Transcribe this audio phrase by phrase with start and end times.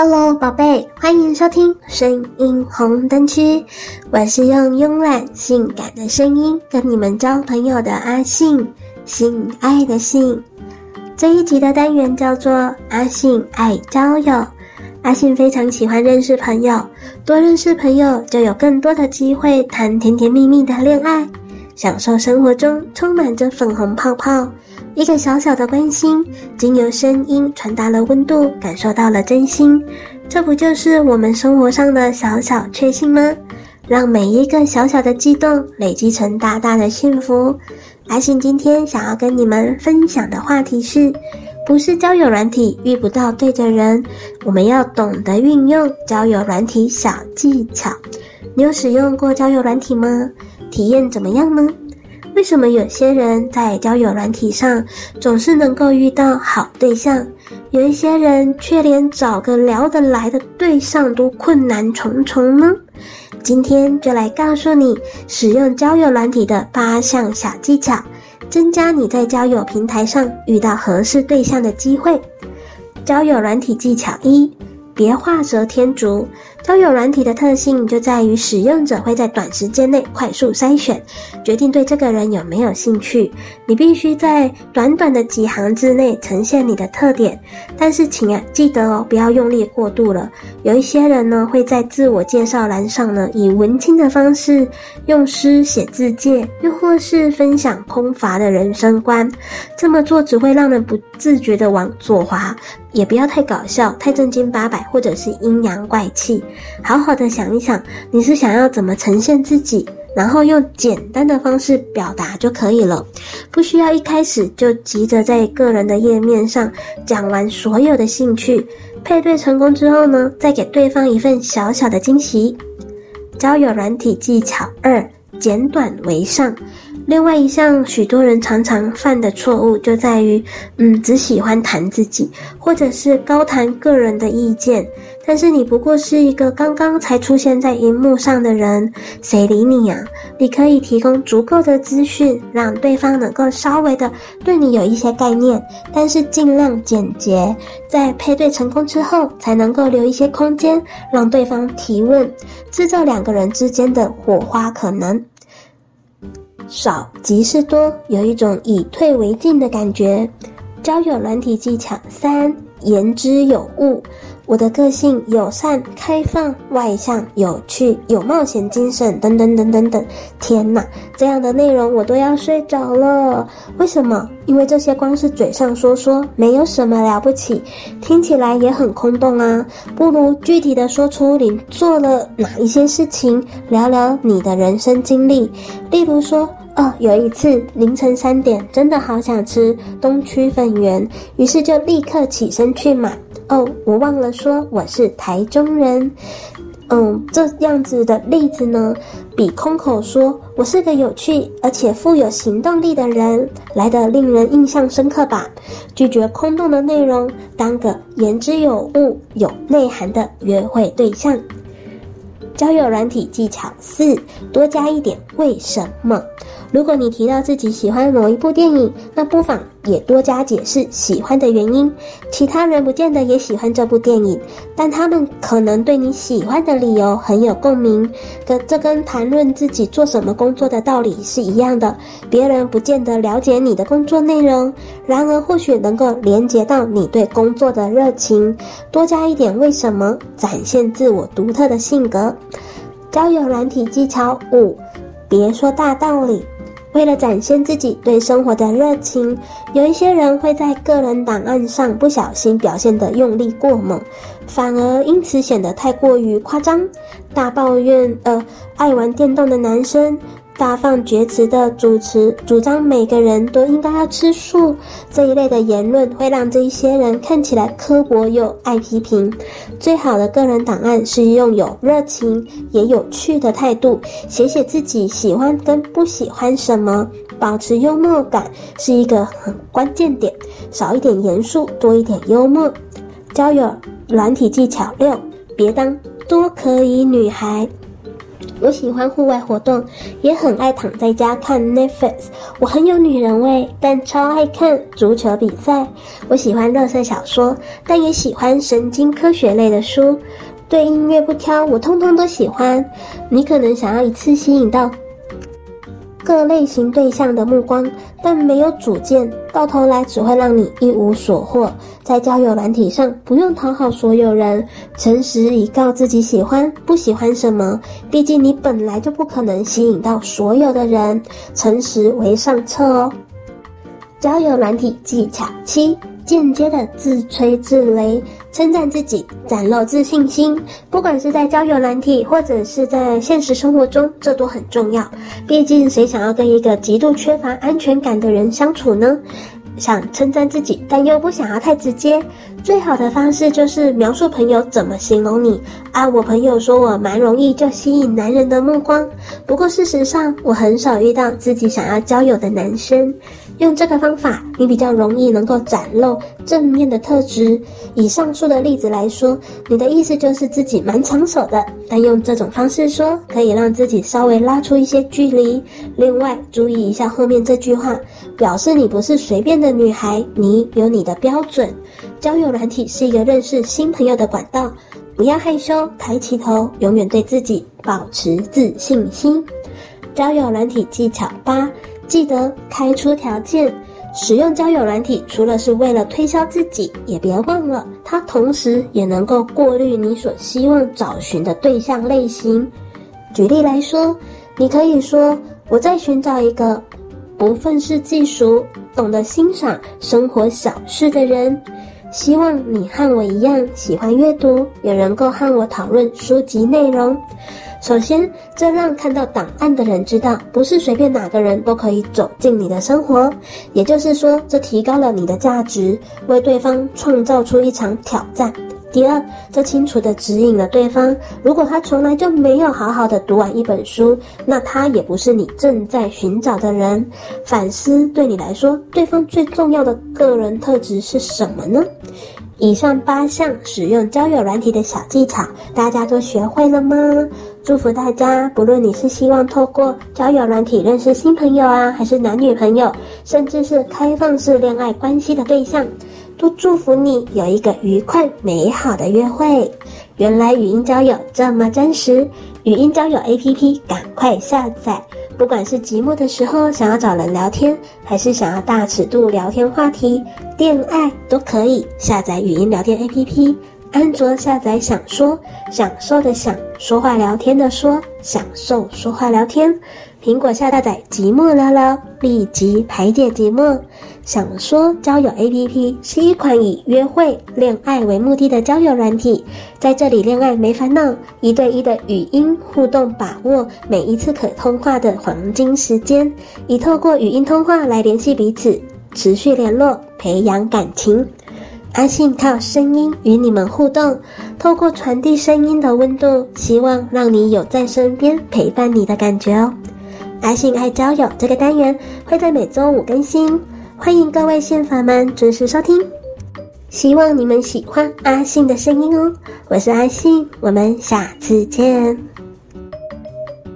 [0.00, 3.66] Hello，宝贝，欢迎收听声音红灯区。
[4.12, 8.64] 我是用慵懒性感的声音跟你们交朋友的阿信，
[9.04, 10.40] 性爱的性。
[11.16, 12.52] 这一集的单元叫做
[12.90, 14.46] 阿信爱交友。
[15.02, 16.80] 阿信非常喜欢认识朋友，
[17.24, 21.28] 多认识朋友就有更多的机会谈甜甜蜜蜜的恋爱，
[21.74, 24.48] 享受生活中充满着粉红泡泡。
[24.98, 26.26] 一个小小的关心，
[26.56, 29.80] 经由声音传达了温度，感受到了真心。
[30.28, 33.32] 这不就是我们生活上的小小确幸吗？
[33.86, 37.56] 让每一个小小的悸动累积成大大的幸福。
[38.08, 41.12] 阿信今天想要跟你们分享的话题是：
[41.64, 44.02] 不是交友软体遇不到对的人，
[44.44, 47.92] 我们要懂得运用交友软体小技巧。
[48.56, 50.28] 你有使用过交友软体吗？
[50.72, 51.72] 体验怎么样呢？
[52.38, 54.84] 为什么有些人在交友软体上
[55.18, 57.26] 总是能够遇到好对象，
[57.72, 62.72] 有一些人却连找个聊得来的对象都困难重重呢？
[63.42, 68.00] 今天就来告诉你使用交友软体的八项小技巧，
[68.48, 72.22] 增加你在交友平台上遇到合适对象的机会。
[73.04, 74.48] 交友软体技巧一：
[74.94, 76.24] 别画蛇添足。
[76.68, 81.02] 交友软体的特性就在于使用者会在短时间内快速筛选，
[81.42, 83.32] 决定对这个人有没有兴趣。
[83.64, 87.40] 你必须在短短的几行字内呈现你的特点，
[87.78, 90.30] 但是请啊记得哦，不要用力过度了。
[90.62, 94.68] 有一些人呢会在自我介绍栏上呢以文青的方式
[95.06, 99.26] 用诗写字介，又或是分享空乏的人生观。
[99.74, 102.54] 这么做只会让人不自觉地往左滑，
[102.92, 106.42] 也不要太搞笑、太正经八百，或者是阴阳怪气。
[106.82, 109.86] 好好的想一想，你是想要怎么呈现自己，
[110.16, 113.04] 然后用简单的方式表达就可以了，
[113.50, 116.70] 不需要一开始就急着在个人的页面上
[117.06, 118.66] 讲完所有的兴趣。
[119.04, 122.56] 配对成功之后呢，再给对方一份小小的惊喜。
[123.38, 125.08] 交友软体技巧二：
[125.38, 126.52] 简短为上。
[127.08, 130.44] 另外一项许多人常常犯的错误就在于，
[130.76, 134.86] 嗯，只喜欢谈自己，或者是高谈个人的意见。
[135.24, 138.92] 但是你不过是一个刚刚才出现在荧幕上的人，
[139.22, 139.98] 谁理你呀？
[140.38, 144.12] 你可以提供足够的资讯，让对方能够稍微的
[144.44, 145.62] 对你有一些概念，
[145.94, 147.56] 但是尽量简洁。
[147.88, 150.78] 在配对成功之后，才能够留一些空间，
[151.10, 152.30] 让对方提问，
[152.70, 155.18] 制造两个人之间的火花可能。
[156.68, 160.28] 少即是多，有一种以退为进的感觉。
[160.82, 164.02] 交友软体技巧三：言之有物。
[164.46, 170.02] 我的个性友善、开放、外向、有趣、有冒险精神，等等等等等。
[170.40, 170.82] 天哪，
[171.18, 173.46] 这样的内容我都要睡着了。
[173.76, 174.26] 为什么？
[174.46, 177.62] 因为这些光是嘴上说说，没有什么了不起，
[178.00, 179.66] 听起来也很空洞啊。
[179.94, 185.50] 不如具体的说出你做了哪一些事情，聊聊你的人生经历。
[185.90, 186.48] 例如说。
[186.78, 193.18] 哦，有一次凌晨三点，真的好想吃东区粉圆，于是就立刻起身去买。
[193.48, 196.08] 哦，我忘了说我是台中人。
[196.90, 198.94] 嗯，这样子的例子呢，
[199.36, 205.50] 比空口说我是个有趣而且富有行动力的人来得令人印象深刻吧？
[205.96, 211.36] 拒绝空洞的内容，当个言之有物、有内涵的约会对象。
[212.54, 214.16] 交友软体技巧四：
[214.52, 216.22] 多加一点为什么。
[216.70, 221.90] 如果你提到自己喜欢某一部电影，那不妨也多加解释喜欢的原因。
[222.30, 224.38] 其他人不见得也喜欢这部电影，
[224.76, 228.08] 但他们可能对你喜欢的理由很有共鸣。
[228.44, 231.96] 跟这跟谈论自己做什么工作的道理是一样的。
[232.28, 234.70] 别人不见得了解你的工作内容，
[235.06, 238.54] 然而或许能够连接到你对工作的热情。
[238.92, 242.34] 多加一点为什么，展现自我独特的性格。
[243.10, 244.76] 交友软体技巧五：
[245.30, 246.44] 别说大道理。
[246.98, 249.38] 为了展现自己对生活的热情，
[249.72, 254.00] 有一些人会在个人档案上不小心表现得用力过猛，
[254.48, 256.80] 反而因此显得太过于夸张，
[257.32, 260.18] 大抱怨，呃，爱玩电动的男生。
[260.58, 264.74] 大放厥词的主持，主张每个人都应该要吃素，
[265.08, 269.32] 这一类的言论会让这一些人看起来刻薄又爱批评。
[269.78, 277.08] 最好的个人档案是用有热情也有趣的态度，写写自己喜欢跟不喜欢什么，
[277.38, 280.34] 保持幽默感是一个很关键点。
[280.72, 282.68] 少一点严肃，多一点幽默。
[283.32, 283.72] 交友
[284.08, 285.16] 软体技巧六：
[285.56, 285.96] 别当
[286.28, 287.68] 多可以女孩。
[288.60, 289.84] 我喜欢户外活动，
[290.20, 292.14] 也很爱躺在家看 Netflix。
[292.58, 295.86] 我很有女人味，但超爱看足球比赛。
[296.28, 297.56] 我喜欢热色小说，
[297.86, 300.18] 但也喜欢神经科学类的书。
[300.68, 302.84] 对音乐不挑，我通通都喜欢。
[303.30, 304.90] 你可能想要一次吸引到。
[306.28, 307.90] 各类型对象的目光，
[308.22, 311.72] 但没有主见，到头来只会让你一无所获。
[312.02, 314.62] 在交友软体上，不用讨好所有人，
[314.98, 317.80] 诚实以告自己喜欢不喜欢什么。
[318.10, 321.18] 毕竟你本来就不可能吸引到所有的人，
[321.54, 323.10] 诚实为上策哦。
[324.20, 325.96] 交友软体技巧七。
[326.28, 328.22] 间接的自吹自擂，
[328.52, 330.60] 称赞自己，展露自信心。
[330.90, 335.02] 不管是在交友软体，或者是在现实生活中，这都很重要。
[335.46, 339.18] 毕竟，谁想要跟一个极度缺乏安全感的人相处呢？
[339.78, 342.22] 想称赞自己，但又不想要太直接。
[342.62, 345.58] 最好的方式就是描述朋友怎么形容你
[345.92, 346.06] 啊。
[346.06, 349.08] 我朋友说我蛮容易就吸引男人的目光，
[349.46, 353.14] 不过事实上，我很少遇到自己想要交友的男生。
[353.58, 356.16] 用这个方法，你比较容易能够展露
[356.46, 357.60] 正面的特质。
[357.94, 359.36] 以上述的例子来说，
[359.68, 365.62] 你的意思就是自己蛮抢手的，但用这种方式说，可以让自己稍微拉出一些距离。
[365.96, 367.98] 另外，注意一下后面这句话，
[368.36, 371.74] 表示你不是随便的女孩，你有你的标准。
[372.20, 374.72] 交友软体是一个认识新朋友的管道，
[375.16, 379.44] 不要害羞，抬起头，永远对自己保持自信心。
[380.14, 381.68] 交友软体技巧八。
[382.08, 383.72] 记得开出条件，
[384.14, 392.68] 使用交友软体，除了是为了推销自己，也别忘了，它同时也能够过滤你所希望找寻的对象类型。
[393.34, 394.16] 举例来说，
[394.56, 395.38] 你可以说
[395.68, 396.82] ：“我在寻找一个
[397.36, 398.64] 不愤世嫉俗、
[398.96, 401.60] 懂得欣赏生活小事的人，
[402.10, 407.16] 希望你和我一样喜欢阅读，也能够和我讨论书籍内容。”
[407.80, 413.32] 首先，这让看到档案的人知道，不是随便哪个人都可以走进你的生活。
[413.72, 415.96] 也就是说，这提高了你的价值，
[416.26, 418.52] 为对方创造出一场挑战。
[418.98, 427.08] 第二，这清楚地指引了对方，如果他从来就没有好好的读完一本书，那他也不是你正在寻找的人。
[427.44, 431.80] 反思，对你来说，对方最重要的个人特质是什么呢？
[432.58, 435.44] 以上八项使用交友软体的小技巧，
[435.76, 436.96] 大家都学会了吗？
[437.62, 442.90] 祝福大家，不论你是希望透过交友软体认识新朋友啊，还是男女朋友，
[443.24, 445.86] 甚至是开放式恋爱关系的对象，
[446.38, 449.70] 都祝福你有一个愉快美好的约会。
[450.16, 452.28] 原来语音交友这么真实，
[452.62, 455.02] 语音交友 APP 赶快下载。
[455.36, 460.22] 不管是寂寞的时候想要找人聊天，还是想要大尺度聊天话题、
[460.56, 463.54] 恋爱都可以下载语音聊天 APP。
[463.90, 465.38] 安卓下载想说，
[465.70, 469.74] 享受的享，说话聊天的说，享受说话聊天。
[470.22, 473.78] 苹果下载寂寞聊聊，立即排解寂寞。
[474.24, 479.44] 想说交友 APP 是一款以约会、恋爱为目的的交友软体，
[479.78, 486.30] 在这里恋爱没烦恼，一对一的语音互动，把握每一次可通话的黄金时间，
[486.66, 488.78] 以透过语音通话来联系彼此，
[489.14, 491.24] 持续联络，培养感情。
[491.92, 494.18] 阿信靠声音与你们互动，
[494.58, 499.72] 透过传递声音的温度，希望让你有在身边陪伴你的感觉哦。
[500.40, 503.60] 阿信爱交友这个单元会在每周五更新，
[503.96, 506.00] 欢迎各位信粉们准时收听。
[506.88, 509.32] 希望你们喜欢阿信的声音哦。
[509.68, 512.16] 我是阿信，我们下次见。